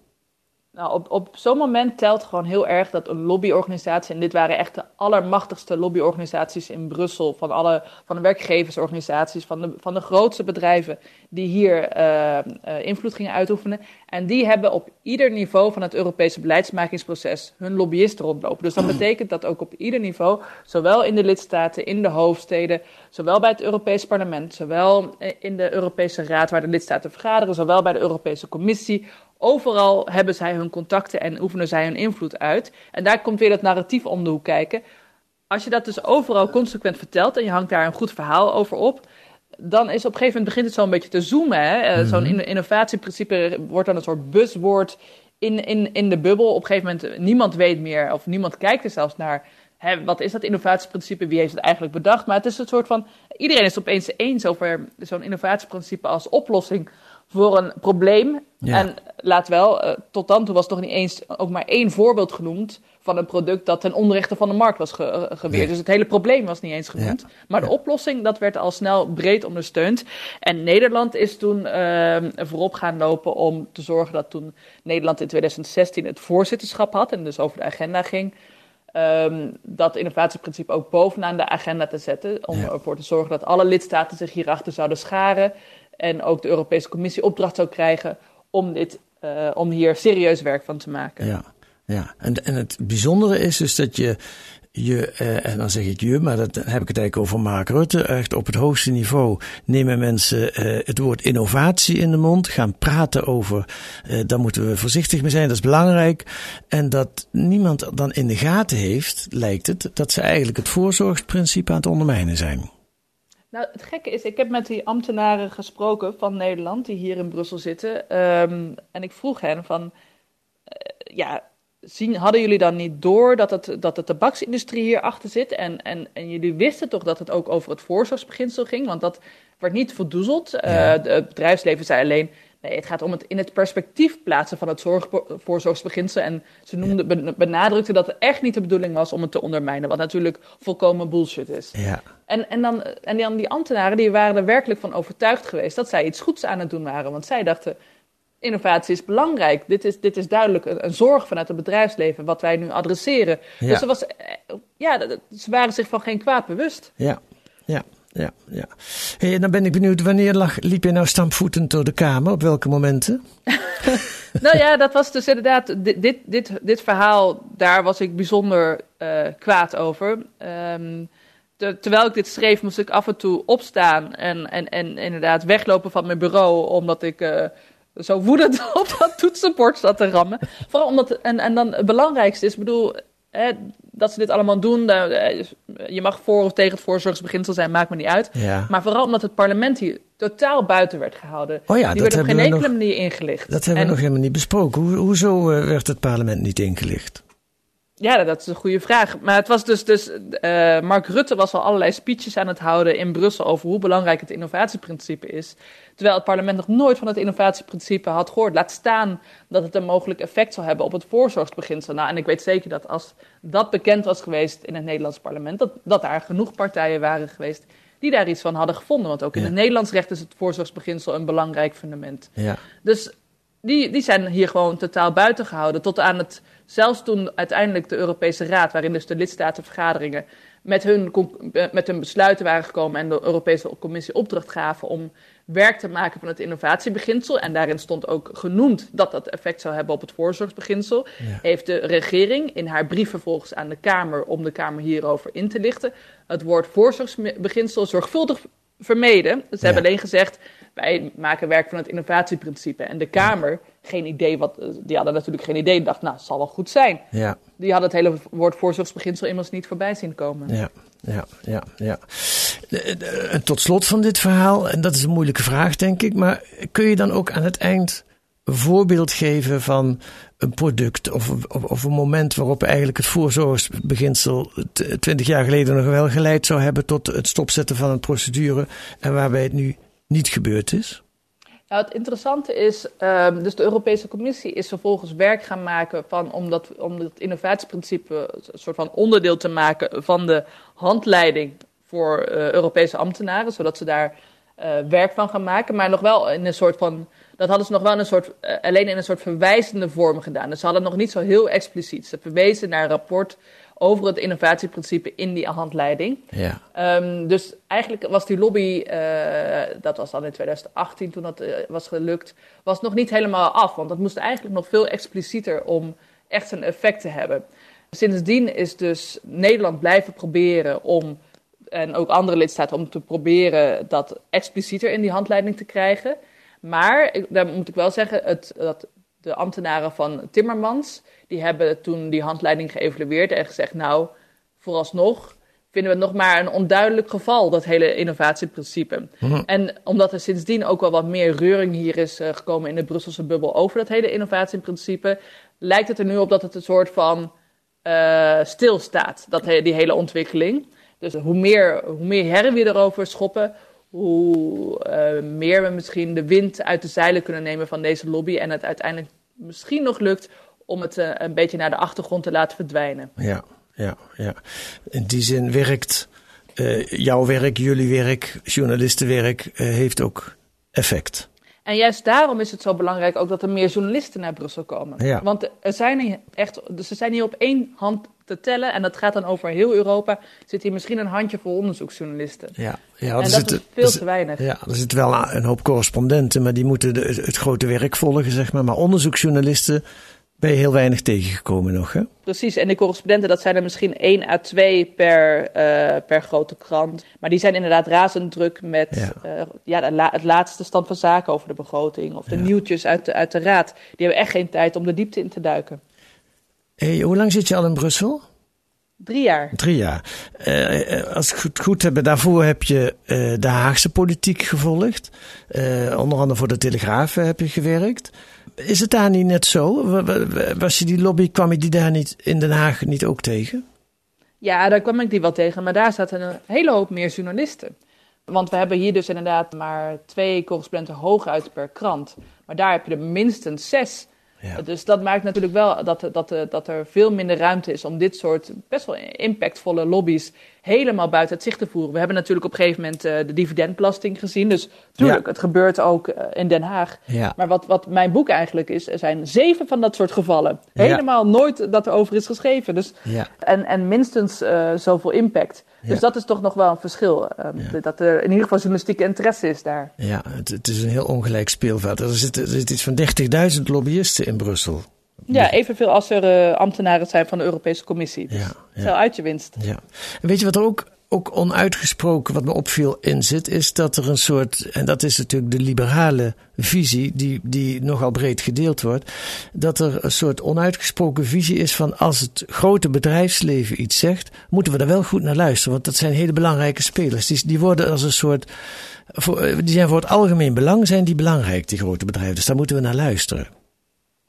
[0.78, 4.58] Nou, op, op zo'n moment telt gewoon heel erg dat een lobbyorganisatie, en dit waren
[4.58, 10.02] echt de allermachtigste lobbyorganisaties in Brussel, van, alle, van de werkgeversorganisaties, van de, van de
[10.02, 13.80] grootste bedrijven die hier uh, uh, invloed gingen uitoefenen.
[14.06, 18.64] En die hebben op ieder niveau van het Europese beleidsmakingsproces hun lobbyisten rondlopen.
[18.64, 22.82] Dus dat betekent dat ook op ieder niveau, zowel in de lidstaten, in de hoofdsteden,
[23.10, 27.82] zowel bij het Europees Parlement, zowel in de Europese Raad waar de lidstaten vergaderen, zowel
[27.82, 29.08] bij de Europese Commissie,
[29.38, 32.72] Overal hebben zij hun contacten en oefenen zij hun invloed uit.
[32.92, 34.82] En daar komt weer dat narratief om de hoek kijken.
[35.48, 38.78] Als je dat dus overal consequent vertelt en je hangt daar een goed verhaal over
[38.78, 39.00] op,
[39.58, 41.60] dan is op een gegeven moment begint het zo een beetje te zoomen.
[41.62, 41.78] Hè?
[41.80, 42.32] Eh, Zo'n Mhm.
[42.40, 44.98] in- innovatieprincipe wordt dan een soort buzzwoord
[45.40, 46.54] in, in, in de bubbel.
[46.54, 49.48] Op een gegeven moment, niemand weet meer, of niemand kijkt er zelfs naar.
[49.78, 51.28] Hè, wat is dat innovatieprincipe?
[51.28, 52.26] Wie heeft het eigenlijk bedacht?
[52.26, 53.08] Maar het is een soort van.
[53.38, 56.90] Iedereen is het opeens eens over zo'n innovatieprincipe als oplossing
[57.28, 58.46] voor een probleem.
[58.60, 58.78] Ja.
[58.78, 62.32] En laat wel, eh, tot dan toe was nog niet eens ook maar één voorbeeld
[62.32, 65.52] genoemd van een product dat ten onrechte van de markt was ge- eh, geweerd.
[65.62, 65.68] Nee.
[65.68, 67.26] Dus het hele probleem was niet eens genoemd.
[67.48, 70.04] Maar de oplossing, dat werd al snel breed ondersteund.
[70.40, 75.28] En Nederland is toen eh, voorop gaan lopen om te zorgen dat toen Nederland in
[75.28, 78.34] 2016 het voorzitterschap had en dus over de agenda ging.
[78.92, 82.48] ehm, dat innovatieprincipe ook bovenaan de agenda te zetten.
[82.48, 82.70] Om Ja.
[82.72, 85.54] ervoor te zorgen dat alle lidstaten zich hierachter zouden scharen.
[85.98, 88.18] En ook de Europese Commissie opdracht zou krijgen
[88.50, 91.26] om, dit, eh, om hier serieus werk van te maken.
[91.26, 91.44] Ja,
[91.86, 92.14] ja.
[92.18, 94.16] En, en het bijzondere is dus dat je,
[94.86, 97.70] je eh, en dan zeg ik je, maar dat heb ik het eigenlijk over Mark
[97.70, 102.48] Rutte, echt op het hoogste niveau nemen mensen eh, het woord innovatie in de mond,
[102.48, 103.66] gaan praten over,
[104.06, 106.24] eh, daar moeten we voorzichtig mee zijn, dat is belangrijk.
[106.68, 111.72] En dat niemand dan in de gaten heeft, lijkt het, dat ze eigenlijk het voorzorgsprincipe
[111.72, 112.70] aan het ondermijnen zijn.
[113.50, 117.30] Nou, het gekke is, ik heb met die ambtenaren gesproken van Nederland die hier in
[117.30, 118.10] Brussel zitten.
[118.10, 119.94] Ehm, en ik vroeg hen van,
[120.64, 121.50] eh, ja,
[121.80, 125.52] zien, hadden jullie dan niet door dat, het, dat de tabaksindustrie hier achter zit?
[125.52, 128.86] En, en, en jullie wisten toch dat het ook over het voorzorgsbeginsel ging?
[128.86, 129.20] Want dat
[129.60, 130.54] werd niet verdoezeld.
[130.54, 131.02] Eh, Ja.
[131.02, 132.30] het bedrijfsleven zei alleen,
[132.62, 136.22] nee, het gaat om het in het perspectief plaatsen van het zorg, voorzorgsbeginsel.
[136.22, 139.42] En ze noemde, ben- benadrukte dat het echt niet de bedoeling was om het te
[139.42, 139.90] ondermijnen.
[139.90, 141.72] Wat natuurlijk volkomen bullshit is.
[141.74, 145.76] Ja, En, en, dan, en dan die ambtenaren die waren er werkelijk van overtuigd geweest
[145.76, 147.12] dat zij iets goeds aan het doen waren.
[147.12, 147.78] Want zij dachten,
[148.40, 149.64] innovatie is belangrijk.
[149.68, 153.40] Dit is, dit is duidelijk een, een zorg vanuit het bedrijfsleven wat wij nu adresseren.
[153.60, 153.68] Ja.
[153.68, 154.16] Dus er was, eh,
[154.78, 155.00] ja,
[155.38, 156.92] ze waren zich van geen kwaad bewust.
[156.96, 157.22] ja,
[157.66, 157.84] ja.
[158.08, 158.66] Ja, ja.
[159.18, 162.32] Hey, dan ben ik benieuwd, wanneer lag, liep je nou stampvoetend door de Kamer?
[162.32, 163.24] Op welke momenten?
[164.42, 169.28] nou ja, dat was dus inderdaad, dit, dit, dit, verhaal, daar was ik bijzonder eh,
[169.40, 170.26] kwaad over.
[170.38, 171.06] Ehm,
[171.56, 175.44] te- terwijl ik dit schreef, moest ik af en toe opstaan en, en, en inderdaad
[175.44, 177.46] weglopen van mijn bureau, omdat ik eh,
[177.96, 180.40] zo woedend op dat toetsenbord zat te rammen.
[180.68, 182.96] Vooral omdat, en, en dan het belangrijkste is, ik bedoel,
[183.92, 185.44] dat ze dit allemaal doen, eh,
[185.88, 188.30] je mag voor of tegen het voorzorgsbeginsel zijn, maakt me niet uit.
[188.34, 188.66] Ja.
[188.70, 191.62] Maar vooral omdat het parlement hier totaal buiten werd gehouden.
[191.66, 193.52] Oh ja, Die dat werd op hebben geen we enkele nog- manier ingelicht.
[193.52, 194.82] Dat hebben we nog helemaal niet besproken.
[194.82, 197.24] Hoe, hoezo eh, werd het parlement niet ingelicht?
[198.00, 199.20] Ja, dat is een goede vraag.
[199.20, 202.98] Maar het was dus, dus eh, Mark Rutte was al allerlei speeches aan het houden
[202.98, 205.56] in Brussel over hoe belangrijk het innovatieprincipe is.
[205.96, 208.54] Terwijl het parlement nog nooit van het innovatieprincipe had gehoord.
[208.54, 211.94] Laat staan dat het een mogelijk effect zal hebben op het voorzorgsbeginsel.
[211.94, 215.60] Nou, en ik weet zeker dat als dat bekend was geweest in het Nederlands parlement,
[215.60, 217.66] dat, dat daar genoeg partijen waren geweest
[218.00, 219.08] die daar iets van hadden gevonden.
[219.08, 219.48] Want ook in Ja.
[219.48, 222.30] het Nederlands recht is het voorzorgsbeginsel een belangrijk fundament.
[222.34, 223.12] Ja, Dus
[223.62, 225.82] die, die zijn hier gewoon totaal buiten gehouden.
[225.82, 230.26] Tot aan het, zelfs toen uiteindelijk de Europese Raad, waarin dus de lidstatenvergaderingen
[230.62, 231.14] met hun,
[231.54, 235.12] eh, met hun besluiten waren gekomen en de Europese Commissie opdracht gaven om
[235.46, 237.40] werk te maken van het innovatiebeginsel.
[237.40, 241.08] En daarin stond ook genoemd dat dat effect zou hebben op het voorzorgsbeginsel.
[241.18, 241.40] Ja.
[241.42, 245.50] Heeft de regering in haar brief vervolgens aan de Kamer, om de Kamer hierover in
[245.50, 245.94] te lichten,
[246.28, 248.46] het woord voorzorgsbeginsel zorgvuldig
[248.80, 249.44] vermeden.
[249.52, 250.40] Ze hebben alleen gezegd,
[250.78, 252.84] wij maken werk van het innovatieprincipe.
[252.84, 255.82] En de Kamer, geen idee wat, die hadden natuurlijk geen idee.
[255.84, 257.00] Dacht, nou, het zal wel goed zijn.
[257.12, 260.56] ja, Die hadden het hele woord voorzorgsbeginsel immers niet voorbij zien komen.
[260.56, 260.70] ja,
[261.02, 261.64] ja, ja.
[261.76, 262.00] ja.
[262.70, 266.14] Eh, eh, tot slot van dit verhaal, en dat is een moeilijke vraag denk ik,
[266.14, 268.06] maar kun je dan ook aan het eind
[268.44, 270.00] een voorbeeld geven van
[270.38, 274.52] een product of, of, of een moment waarop eigenlijk het voorzorgsbeginsel
[275.00, 278.68] twintig jaar geleden nog wel geleid zou hebben tot het stopzetten van een procedure
[279.00, 279.76] en waarbij het nu
[280.08, 281.02] niet gebeurd is?
[281.68, 286.32] Nou, het interessante is, ehm, dus de Europese Commissie is vervolgens werk gaan maken van,
[286.32, 290.44] om, dat, om het innovatieprincipe een soort van onderdeel te maken van de
[290.74, 294.20] handleiding voor eh, Europese ambtenaren, zodat ze daar
[294.56, 297.72] eh, werk van gaan maken, maar nog wel in een soort van, dat hadden ze
[297.72, 300.50] nog wel in een soort, eh, alleen in een soort verwijzende vorm gedaan.
[300.50, 302.08] Dus ze hadden nog niet zo heel expliciet.
[302.08, 303.38] Ze verwezen naar een rapport
[303.78, 306.18] over het innovatieprincipe in die handleiding.
[306.30, 311.40] Ja, Ehm, dus eigenlijk was die lobby, eh, dat was dan in 2018 toen dat
[311.40, 313.76] eh, was gelukt, was nog niet helemaal af.
[313.76, 315.96] Want dat moest eigenlijk nog veel explicieter om
[316.28, 317.44] echt een effect te hebben.
[317.92, 321.20] Sindsdien is dus Nederland blijven proberen om,
[321.70, 326.16] en ook andere lidstaten, om te proberen dat explicieter in die handleiding te krijgen.
[326.60, 328.88] Maar, daar moet ik wel zeggen, het, dat
[329.22, 334.08] de ambtenaren van Timmermans, die hebben toen die handleiding geëvalueerd en gezegd, nou,
[334.58, 335.36] vooralsnog
[335.72, 339.08] vinden we het nog maar een onduidelijk geval, dat hele innovatieprincipe.
[339.20, 339.42] Mhm.
[339.46, 342.84] En omdat er sindsdien ook wel wat meer reuring hier is eh, gekomen in de
[342.84, 345.20] Brusselse bubbel over dat hele innovatieprincipe,
[345.58, 347.32] lijkt het er nu op dat het een soort van
[347.82, 350.68] eh, stilstaat, dat, he- die hele ontwikkeling.
[351.00, 353.56] Dus hoe meer, hoe meer herren we erover schoppen,
[353.98, 358.38] hoe eh, meer we misschien de wind uit de zeilen kunnen nemen van deze lobby
[358.38, 360.30] en het uiteindelijk misschien nog lukt
[360.66, 363.12] om het eh, een beetje naar de achtergrond te laten verdwijnen.
[363.16, 364.36] Ja, ja, ja.
[364.90, 366.08] In die zin werkt
[366.54, 370.36] eh, jouw werk, jullie werk, journalistenwerk, heeft ook
[370.72, 371.30] effect.
[371.64, 375.06] En juist daarom is het zo belangrijk ook dat er meer journalisten naar Brussel komen.
[375.06, 375.22] Ja.
[375.24, 378.98] Want er zijn echt, dus ze zijn hier op één hand te tellen en dat
[378.98, 380.20] gaat dan over heel Europa.
[380.46, 382.50] Zit hier misschien een handjevol onderzoeksjournalisten.
[382.54, 384.40] Ja, ja en dat zitten- is veel te zit- weinig.
[384.40, 388.32] Ja, er zit wel een hoop correspondenten, maar die moeten de, het grote werk volgen,
[388.32, 388.64] zeg maar.
[388.64, 389.84] Maar onderzoeksjournalisten
[390.36, 392.02] ben je heel weinig tegengekomen nog, hè?
[392.24, 396.56] Precies, en de correspondenten, dat zijn er misschien één à twee per, eh, per grote
[396.56, 397.06] krant.
[397.20, 399.12] Maar die zijn inderdaad razend druk met
[399.64, 399.92] Ja.
[399.92, 402.16] la- het laatste stand van zaken over de begroting.
[402.16, 403.74] Of de nieuwtjes uit de, uit de raad.
[403.96, 405.80] Die hebben echt geen tijd om de diepte in te duiken.
[406.78, 408.22] Hey, hoe lang zit je al in Brussel?
[408.98, 409.50] Drie jaar.
[409.56, 410.04] Drie jaar.
[410.38, 415.10] Eh, eh, als ik het goed heb, daarvoor heb je eh, de Haagse politiek gevolgd.
[415.48, 418.10] Eh, onder andere voor de Telegraaf eh, heb je gewerkt.
[418.56, 419.90] Is het daar niet net zo?
[419.90, 422.86] Wa- wa- wa- Was je die lobby, kwam je die daar niet in Den Haag
[422.86, 423.66] niet ook tegen?
[424.38, 427.76] Ja, daar kwam ik die wel tegen, maar daar zaten een hele hoop meer journalisten.
[428.26, 432.16] Want we hebben hier dus inderdaad maar twee correspondenten hooguit per krant.
[432.46, 434.08] Maar daar heb je er minstens zes.
[434.42, 434.62] Ja.
[434.62, 438.16] Dus dat maakt natuurlijk wel dat, dat, dat er veel minder ruimte is om dit
[438.16, 440.32] soort best wel impactvolle lobby's
[440.68, 441.92] helemaal buiten het zicht te voeren.
[441.92, 444.50] We hebben natuurlijk op een gegeven moment eh, de dividendbelasting gezien.
[444.50, 445.30] Dus tuurlijk, Ja.
[445.32, 446.98] het gebeurt ook eh, in Den Haag.
[447.06, 447.34] Ja.
[447.38, 450.60] Maar wat, wat mijn boek eigenlijk is, er zijn zeven van dat soort gevallen.
[450.74, 450.84] Ja.
[450.84, 452.76] Helemaal nooit dat er over is geschreven.
[452.76, 452.94] Dus
[453.40, 455.64] en, en minstens eh, zoveel impact.
[455.82, 457.28] Dus dat is toch nog wel een verschil.
[457.28, 459.92] ehm, Dat er in ieder geval journalistieke interesse is daar.
[459.96, 462.00] Ja, het, het is een heel ongelijk speelveld.
[462.00, 462.98] Er zitten, er zitten iets van
[463.58, 464.82] 30.000 lobbyisten in Brussel.
[465.26, 468.28] Ja, evenveel als er eh, ambtenaren zijn van de Europese Commissie.
[468.28, 468.96] Dus Ja, ja.
[468.96, 469.56] Uit je winst.
[469.60, 469.80] Ja.
[470.22, 473.48] En weet je wat er ook, ook onuitgesproken, wat me opviel, in zit?
[473.48, 478.12] Is dat er een soort, en dat is natuurlijk de liberale visie, die, die nogal
[478.12, 479.12] breed gedeeld wordt.
[479.54, 484.72] Dat er een soort onuitgesproken visie is van als het grote bedrijfsleven iets zegt, moeten
[484.72, 485.72] we daar wel goed naar luisteren.
[485.72, 487.28] Want dat zijn hele belangrijke spelers.
[487.28, 488.52] Die, die worden als een soort,
[489.08, 492.36] voor, eh, die zijn voor het algemeen belang, zijn die belangrijk, die grote bedrijven.
[492.36, 493.57] Dus daar moeten we naar luisteren.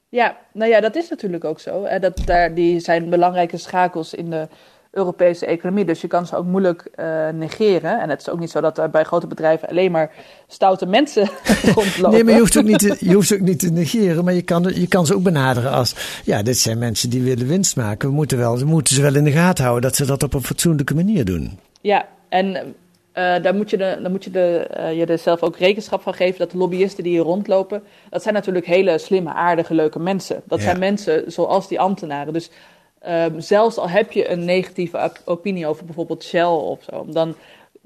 [0.09, 1.85] Ja, nou ja, dat is natuurlijk ook zo.
[1.85, 1.99] Hè.
[1.99, 4.47] Dat, daar, die zijn belangrijke schakels in de
[4.91, 5.85] Europese economie.
[5.85, 7.99] Dus je kan ze ook moeilijk eh, negeren.
[8.01, 10.11] En het is ook niet zo dat er bij grote bedrijven alleen maar
[10.47, 11.29] stoute mensen
[11.75, 12.11] rondlopen.
[12.11, 14.41] Nee, maar je hoeft, ook niet te, je hoeft ook niet te negeren, maar je
[14.41, 18.09] kan, je kan ze ook benaderen als, ja, dit zijn mensen die willen winst maken.
[18.09, 20.33] We moeten, wel, we moeten ze wel in de gaten houden dat ze dat op
[20.33, 21.59] een fatsoenlijke manier doen.
[21.81, 22.75] Ja, en
[23.11, 26.01] eh, daar moet je, de, daar moet je, de, eh, je er zelf ook rekenschap
[26.01, 29.99] van geven dat de lobbyisten die hier rondlopen, dat zijn natuurlijk hele slimme, aardige, leuke
[29.99, 30.41] mensen.
[30.45, 30.65] Dat Ja.
[30.65, 32.33] zijn mensen zoals die ambtenaren.
[32.33, 32.49] Dus
[32.99, 37.35] ehm, zelfs al heb je een negatieve op- opinie over bijvoorbeeld Shell of zo, dan,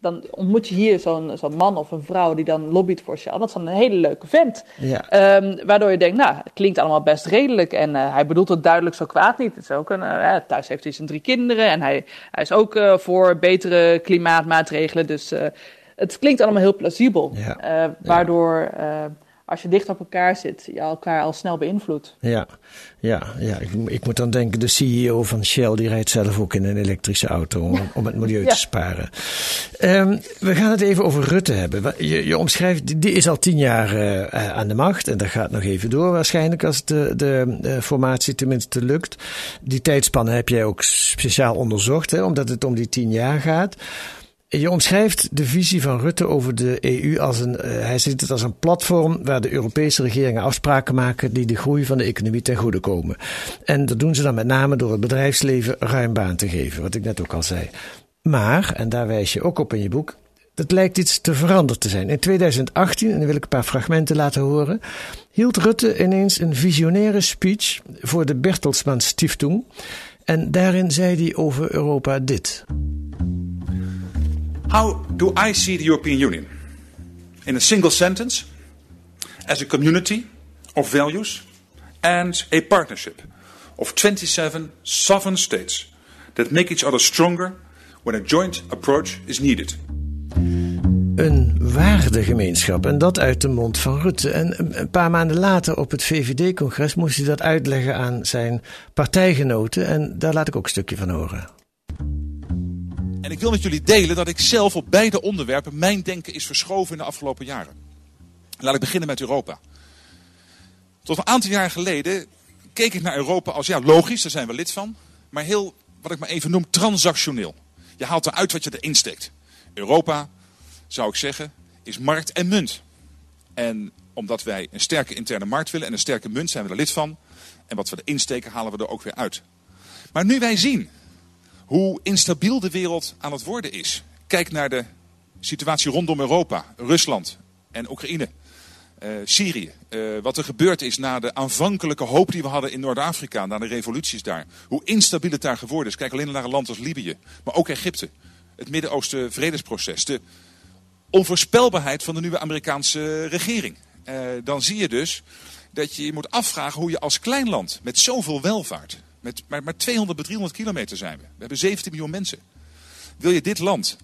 [0.03, 3.37] dan ontmoet je hier zo'n zo'n man of een vrouw die dan lobbyt voor Shell.
[3.37, 4.65] Dat is dan een hele leuke vent.
[4.77, 5.09] Ja.
[5.09, 7.73] Ehm, waardoor je denkt, nou, het klinkt allemaal best redelijk.
[7.73, 9.55] En eh, hij bedoelt het duidelijk zo kwaad niet.
[9.55, 11.69] Het is ook een, eh, thuis heeft hij zijn drie kinderen.
[11.69, 15.07] En hij, hij is ook eh, voor betere klimaatmaatregelen.
[15.07, 15.33] Dus
[15.95, 17.31] het klinkt allemaal heel plausibel.
[17.33, 17.95] Ja.
[17.99, 18.69] Waardoor,
[19.45, 22.15] als je dicht op elkaar zit, je elkaar al snel beïnvloedt.
[22.19, 22.47] Ja,
[22.99, 23.57] ja, ja.
[23.59, 26.77] Ik, ik moet dan denken, de CEO van Shell, die rijdt zelf ook in een
[26.77, 28.49] elektrische auto om, om het milieu Ja.
[28.49, 29.09] te sparen.
[29.79, 31.93] Ehm, we gaan het even over Rutte hebben.
[31.97, 35.27] Je, je omschrijft, die- is al tien jaar eh, eh, aan de macht en dat
[35.27, 39.15] gaat nog even door waarschijnlijk als de, de, eh, formatie tenminste lukt.
[39.61, 43.75] Die tijdspanne heb jij ook speciaal onderzocht, hè, omdat het om die tien jaar gaat.
[44.59, 48.31] Je omschrijft de visie van Rutte over de EU als een, eh, hij ziet het
[48.31, 52.41] als een platform waar de Europese regeringen afspraken maken die de groei van de economie
[52.41, 53.15] ten goede komen.
[53.63, 56.95] En dat doen ze dan met name door het bedrijfsleven ruim baan te geven, wat
[56.95, 57.69] ik net ook al zei.
[58.21, 60.15] Maar, en daar wijs je ook op in je boek,
[60.53, 62.09] dat lijkt iets te veranderd te zijn.
[62.09, 64.81] In 2018, en dan wil ik een paar fragmenten laten horen,
[65.31, 69.63] hield Rutte ineens een visionaire speech voor de Bertelsmann Stiftung.
[70.23, 72.65] En daarin zei hij over Europa dit.
[74.73, 76.47] How do I see the European Union?
[77.45, 78.45] In a single sentence,
[79.45, 80.25] as a community
[80.73, 81.43] of values
[81.99, 83.21] and a partnership
[83.75, 85.93] of 27 sovereign states
[86.33, 87.53] that make each other stronger
[88.03, 89.77] when a joint approach is needed.
[91.15, 92.85] Een waardegemeenschap.
[92.85, 94.29] En dat uit de mond van Rutte.
[94.29, 98.61] En een- paar maanden later op het VVD-congres moest hij dat uitleggen aan zijn
[98.93, 99.87] partijgenoten.
[99.87, 101.61] En daar laat ik ook een stukje van horen.
[103.23, 106.45] And ik wil met jullie delen dat ik zelf op beide onderwerpen mijn denken is
[106.45, 107.75] verschoven in de afgelopen jaren.
[108.59, 109.59] Laat ik beginnen met Europa.
[111.03, 112.25] Tot een aantal jaar geleden
[112.73, 114.95] keek ik naar Europa als, ja logisch, daar zijn we lid van,
[115.29, 117.55] maar heel, wat ik maar even noem, transactioneel.
[117.97, 119.31] Je haalt eruit wat je erin steekt.
[119.73, 120.29] Europa,
[120.87, 122.81] zou ik zeggen, is markt en munt.
[123.53, 126.75] En omdat wij een sterke interne markt willen en een sterke munt zijn we er
[126.75, 127.17] lid van.
[127.67, 129.41] En wat we erin steken halen we er ook weer uit.
[130.11, 130.89] Maar nu wij zien
[131.65, 134.03] hoe instabiel de wereld aan het worden is.
[134.27, 134.85] Kijk naar de
[135.39, 137.37] situatie rondom Europa, Rusland
[137.71, 138.29] en Oekraïne.
[139.03, 139.71] Uh, Syrië.
[139.89, 143.57] Uh, wat er gebeurd is na de aanvankelijke hoop die we hadden in Noord-Afrika, na
[143.57, 144.45] de revoluties daar.
[144.67, 145.95] Hoe instabiel het daar geworden is.
[145.95, 148.09] Kijk alleen naar een land als Libië, maar ook Egypte.
[148.55, 150.05] Het Midden-Oosten vredesproces.
[150.05, 150.21] De
[151.09, 153.77] onvoorspelbaarheid van de nieuwe Amerikaanse regering.
[154.05, 155.23] Uh, dan zie je dus
[155.71, 159.63] dat je je moet afvragen hoe je als klein land met zoveel welvaart, met maar,
[159.63, 161.23] maar 200 bij 300 kilometer zijn we.
[161.23, 162.39] We hebben 17 miljoen mensen.
[163.17, 163.97] Wil je dit land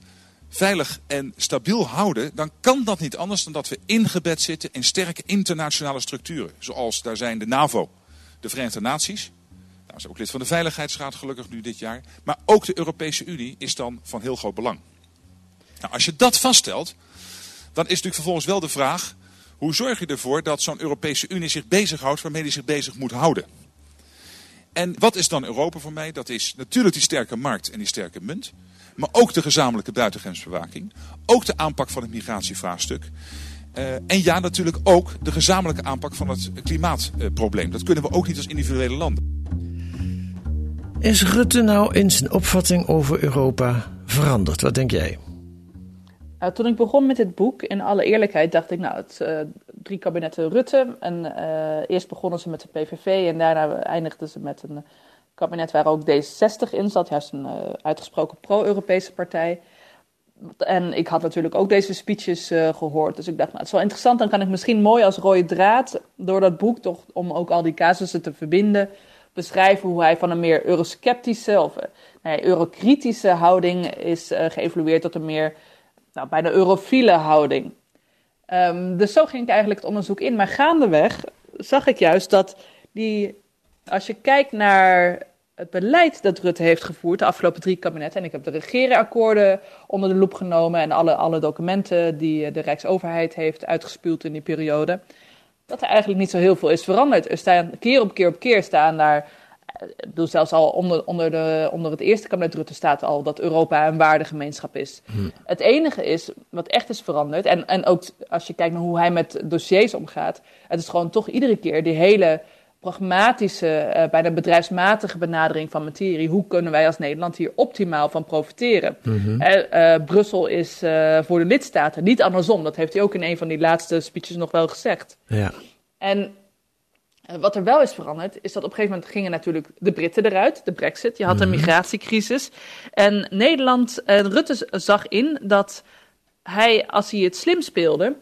[0.49, 4.83] veilig en stabiel houden, dan kan dat niet anders dan dat we ingebed zitten in
[4.83, 6.51] sterke internationale structuren.
[6.59, 7.89] Zoals daar zijn de NAVO,
[8.39, 9.31] de Verenigde Naties.
[9.87, 12.01] Nou, zijn ook lid van de Veiligheidsraad gelukkig nu dit jaar.
[12.23, 14.79] Maar ook de Europese Unie is dan van heel groot belang.
[15.79, 16.95] Nou, als je dat vaststelt,
[17.73, 19.15] dan is natuurlijk vervolgens wel de vraag...
[19.57, 23.11] hoe zorg je ervoor dat zo'n Europese Unie zich bezighoudt waarmee die zich bezig moet
[23.11, 23.45] houden?
[24.73, 26.11] En wat is dan Europa voor mij?
[26.11, 28.51] Dat is natuurlijk die sterke markt en die sterke munt.
[28.95, 30.93] Maar ook de gezamenlijke buitengrensbewaking.
[31.25, 33.09] Ook de aanpak van het migratievraagstuk.
[33.77, 37.71] Uh, en ja, natuurlijk ook de gezamenlijke aanpak van het klimaatprobleem.
[37.71, 39.43] Dat kunnen we ook niet als individuele landen.
[40.99, 44.61] Is Rutte nou in zijn opvatting over Europa veranderd?
[44.61, 45.17] Wat denk jij?
[46.43, 49.39] Uh, toen ik begon met dit boek, in alle eerlijkheid, dacht ik, nou, het uh,
[49.65, 50.95] drie kabinetten Rutte.
[50.99, 54.83] En uh, eerst begonnen ze met de PVV en daarna eindigden ze met een
[55.33, 57.47] kabinet waar ook D66 in zat, juist een
[57.81, 59.61] uitgesproken pro-Europese partij.
[60.57, 63.81] En ik had natuurlijk ook deze speeches gehoord, dus ik dacht, nou, het is wel
[63.81, 67.49] interessant, dan kan ik misschien mooi als rode draad door dat boek, toch om ook
[67.49, 68.89] al die casussen te verbinden,
[69.33, 71.75] beschrijven hoe hij van een meer eurosceptische of
[72.23, 75.53] nee, eurokritische houding is geëvolueerd tot een meer
[76.19, 77.73] nou, bijna eurofiele houding.
[78.53, 80.35] Um, dus zo ging ik eigenlijk het onderzoek in.
[80.35, 81.23] Maar gaandeweg
[81.57, 82.57] zag ik juist dat
[82.91, 83.41] die,
[83.85, 85.23] als je kijkt naar
[85.55, 89.59] het beleid dat Rutte heeft gevoerd de afgelopen drie kabinetten, en ik heb de regeerakkoorden
[89.87, 94.41] onder de loep genomen en alle, alle documenten die de Rijksoverheid heeft uitgespuwd in die
[94.41, 94.99] periode,
[95.65, 97.31] dat er eigenlijk niet zo heel veel is veranderd.
[97.31, 99.27] Er staan keer op keer op keer staan daar
[99.97, 103.39] ik bedoel, zelfs al onder, onder, de, onder het eerste kabinet Rutte staat al dat
[103.39, 105.01] Europa een waardegemeenschap is.
[105.05, 105.29] Hm.
[105.45, 108.99] Het enige is, wat echt is veranderd, en, en ook als je kijkt naar hoe
[108.99, 112.41] hij met dossiers omgaat, het is gewoon toch iedere keer die hele
[112.79, 116.29] pragmatische, uh, bijna bedrijfsmatige benadering van materie.
[116.29, 118.97] Hoe kunnen wij als Nederland hier optimaal van profiteren?
[119.03, 120.77] Mm uh, Brussel is
[121.21, 122.63] voor de lidstaten, niet andersom.
[122.63, 125.17] Dat heeft hij ook in een van die laatste speeches nog wel gezegd.
[125.27, 125.51] Ja.
[125.97, 126.33] En
[127.39, 130.25] wat er wel is veranderd, is dat op een gegeven moment gingen natuurlijk de Britten
[130.25, 131.17] eruit, de Brexit.
[131.17, 131.57] Je had een mhm.
[131.57, 132.51] migratiecrisis.
[132.93, 135.83] En Nederland, uh, Rutte zag in dat
[136.43, 138.15] hij, als hij het slim speelde,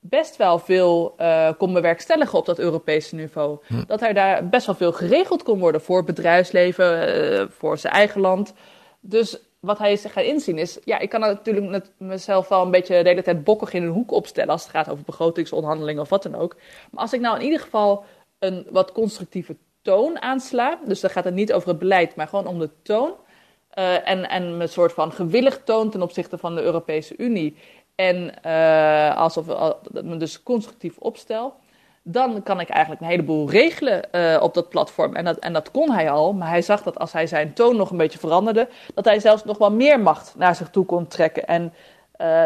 [0.00, 3.58] best wel veel uh, kon bewerkstelligen op dat Europese niveau.
[3.66, 3.84] Hm.
[3.86, 8.20] Dat er daar best wel veel geregeld kon worden voor bedrijfsleven, uh, voor zijn eigen
[8.20, 8.52] land.
[9.00, 12.70] Dus wat hij zich gaat inzien is, ja, ik kan natuurlijk met mezelf wel een
[12.70, 16.08] beetje de hele tijd bokkig in een hoek opstellen als het gaat over begrotingsonderhandelingen of
[16.08, 16.56] wat dan ook.
[16.90, 18.04] Maar als ik nou in ieder geval
[18.44, 20.78] een wat constructieve toon aansla.
[20.84, 23.12] Dus dan gaat het niet over het beleid, maar gewoon om de toon.
[23.78, 27.56] Uh, en, en een soort van gewillig toon ten opzichte van de Europese Unie.
[27.94, 29.46] En uh, alsof
[29.92, 31.54] me dus constructief opstel.
[32.02, 35.14] Dan kan ik eigenlijk een heleboel regelen uh, op dat platform.
[35.14, 36.32] En dat, en dat kon hij al.
[36.32, 38.68] Maar hij zag dat als hij zijn toon nog een beetje veranderde.
[38.94, 41.46] dat hij zelfs nog wel meer macht naar zich toe kon trekken.
[41.46, 41.72] En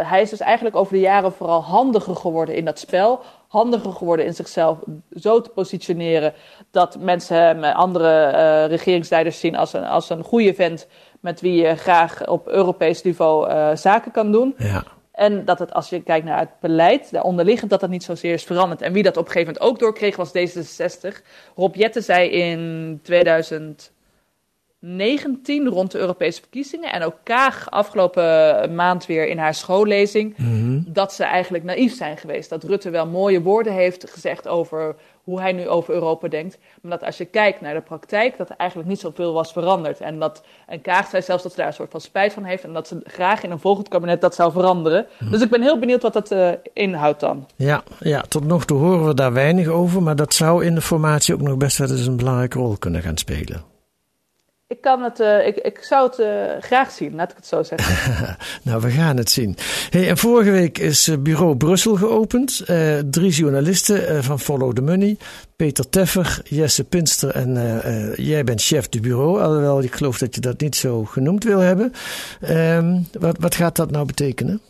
[0.05, 3.21] hij is dus eigenlijk over de jaren vooral handiger geworden in dat spel.
[3.49, 4.79] Handiger geworden in zichzelf
[5.11, 6.35] zo te positioneren
[6.71, 10.87] dat mensen hem, andere uh, regeringsleiders zien als een, als een goede vent
[11.21, 14.55] met wie je graag op Europees niveau uh, zaken kan doen.
[14.59, 14.85] Ja.
[15.13, 18.45] En dat het, als je kijkt naar het beleid, daaronderliggend, dat dat niet zozeer is
[18.45, 18.83] veranderd.
[18.83, 21.23] En wie dat op een gegeven moment ook doorkreeg, was D66.
[21.57, 23.93] Rob Jette zei in 2000.
[24.81, 26.93] 19 rond de Europese verkiezingen.
[26.93, 30.37] En ook Kaag afgelopen maand weer in haar schoollezing.
[30.37, 30.81] Mhm.
[30.87, 32.51] Dat ze eigenlijk naïef zijn geweest.
[32.51, 36.59] Dat Rutte wel mooie woorden heeft gezegd over hoe hij nu over Europa denkt.
[36.83, 40.01] Maar dat als je kijkt naar de praktijk, dat er eigenlijk niet zoveel was veranderd.
[40.01, 42.65] En, dat, en Kaag zei zelfs dat ze daar een soort van spijt van heeft.
[42.65, 45.07] En dat ze graag in een volgend kabinet dat zou veranderen.
[45.19, 45.31] Mhm.
[45.31, 47.47] Dus ik ben heel benieuwd wat dat uh, inhoudt dan.
[47.57, 50.03] Ja, ja, tot nog toe horen we daar weinig over.
[50.03, 53.03] Maar dat zou in de formatie ook nog best wel eens een belangrijke rol kunnen
[53.03, 53.77] gaan spelen.
[54.69, 57.63] Ik, kan het, uh, ik, ik zou het uh, graag zien, laat ik het zo
[57.63, 58.37] zeggen.
[58.71, 59.57] nou, we gaan het zien.
[59.91, 62.63] Hey, en vorige week is Bureau Brussel geopend.
[62.67, 65.17] Uh, drie journalisten van Follow the Money.
[65.57, 67.55] Peter Teffer, Jesse Pinster en
[68.17, 69.41] jij bent chef du bureau.
[69.41, 71.93] Alhoewel, ik geloof dat je dat niet zo genoemd wil hebben.
[72.51, 74.61] Um, wat, wat gaat dat nou betekenen?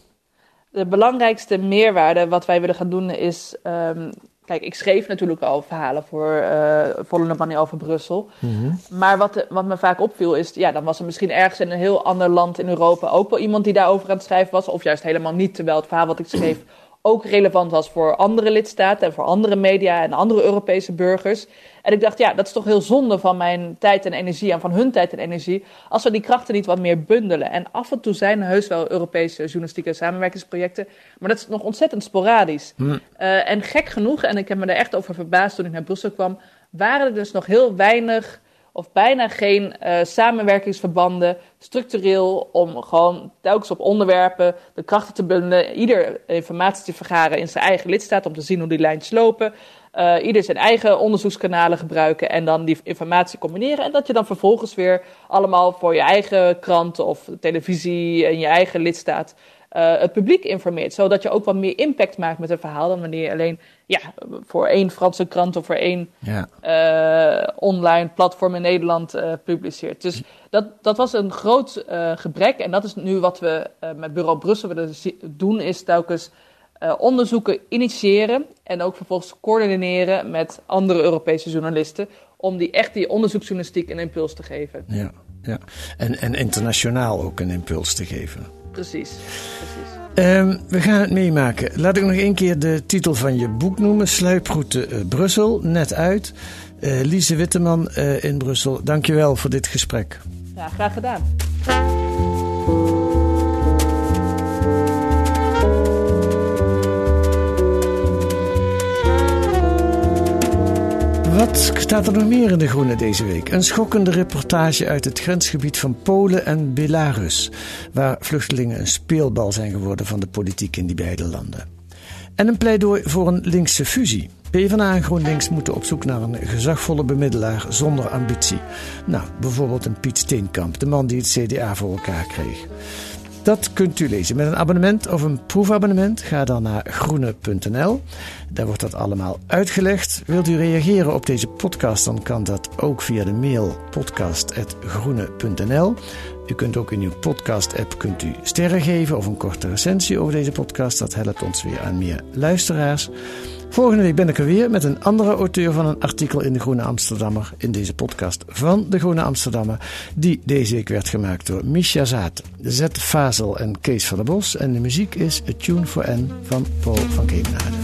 [0.70, 4.10] De belangrijkste meerwaarde wat wij willen gaan doen is um,
[4.48, 8.28] Kijk, ik schreef natuurlijk al verhalen voor uh, Volle Money over Brussel.
[8.38, 11.70] Mm Maar wat, wat me vaak opviel is, ja, dan was er misschien ergens in
[11.70, 14.68] een heel ander land in Europa ook wel iemand die daarover aan het schrijven was.
[14.68, 16.58] Of juist helemaal niet, terwijl het verhaal wat ik schreef
[17.02, 21.46] ook relevant was voor andere lidstaten en voor andere media en andere Europese burgers.
[21.82, 24.60] En ik dacht, ja, dat is toch heel zonde van mijn tijd en energie en
[24.60, 27.50] van hun tijd en energie, als we die krachten niet wat meer bundelen.
[27.50, 31.62] En af en toe zijn er heus wel Europese journalistieke samenwerkingsprojecten, maar dat is nog
[31.62, 32.72] ontzettend sporadisch.
[32.76, 32.90] Hm.
[32.90, 35.82] Uh, en gek genoeg, en ik heb me er echt over verbaasd toen ik naar
[35.82, 36.38] Brussel kwam,
[36.70, 38.40] waren er dus nog heel weinig
[38.72, 45.74] of bijna geen uh, samenwerkingsverbanden structureel om gewoon telkens op onderwerpen de krachten te bundelen,
[45.74, 49.54] ieder informatie te vergaren in zijn eigen lidstaat om te zien hoe die lijntjes lopen,
[49.94, 54.26] uh, ieder zijn eigen onderzoekskanalen gebruiken en dan die informatie combineren en dat je dan
[54.26, 59.34] vervolgens weer allemaal voor je eigen krant of televisie in je eigen lidstaat
[59.72, 60.94] uh, het publiek informeert.
[60.94, 64.00] Zodat je ook wat meer impact maakt met een verhaal dan wanneer je alleen ja,
[64.46, 66.48] voor één Franse krant of voor één ja.
[67.40, 70.02] uh, online platform in Nederland uh, publiceert.
[70.02, 72.58] Dus dat, dat was een groot gebrek.
[72.58, 74.92] En dat is nu wat we met Bureau Brussel willen
[75.24, 76.30] doen, is telkens
[76.98, 82.08] onderzoeken initiëren en ook vervolgens coördineren met andere Europese journalisten.
[82.36, 84.84] Om die echt die onderzoeksjournalistiek een impuls te geven.
[84.86, 85.58] Ja, ja.
[85.96, 88.57] En, en internationaal ook een impuls te geven.
[88.78, 89.10] Precies.
[90.14, 90.36] precies.
[90.36, 91.70] Um, we gaan het meemaken.
[91.74, 95.94] Laat ik nog één keer de titel van je boek noemen: Sluiproute uh, Brussel, net
[95.94, 96.32] uit.
[96.80, 100.20] Uh, Lise Witteman uh, in Brussel, dankjewel voor dit gesprek.
[100.56, 101.22] Ja, graag gedaan.
[111.48, 113.48] Wat staat er nog meer in de Groene deze week?
[113.48, 117.50] Een schokkende reportage uit het grensgebied van Polen en Belarus,
[117.92, 121.68] waar vluchtelingen een speelbal zijn geworden van de politiek in die beide landen.
[122.34, 124.30] En een pleidooi voor een linkse fusie.
[124.50, 128.60] PvdA en GroenLinks moeten op zoek naar een gezagvolle bemiddelaar zonder ambitie.
[129.06, 132.66] Nou, bijvoorbeeld een Piet Steenkamp, de man die het CDA voor elkaar kreeg.
[133.48, 136.20] Dat kunt u lezen met een abonnement of een proefabonnement.
[136.20, 138.02] Ga dan naar groene.nl.
[138.48, 140.22] Daar wordt dat allemaal uitgelegd.
[140.26, 145.94] Wilt u reageren op deze podcast, dan kan dat ook via de mail podcast.groene.nl.
[146.46, 150.32] U kunt ook in uw podcast-app kunt u sterren geven of een korte recensie over
[150.32, 150.98] deze podcast.
[150.98, 153.10] Dat helpt ons weer aan meer luisteraars.
[153.70, 156.58] Volgende week ben ik er weer met een andere auteur van een artikel in de
[156.58, 157.52] Groene Amsterdammer.
[157.56, 159.78] In deze podcast van de Groene Amsterdammer.
[160.14, 164.56] Die deze week werd gemaakt door Misha Zaat, Zet Fazel en Kees van der Bos.
[164.56, 167.76] En de muziek is A Tune for N van Paul van Kemenade.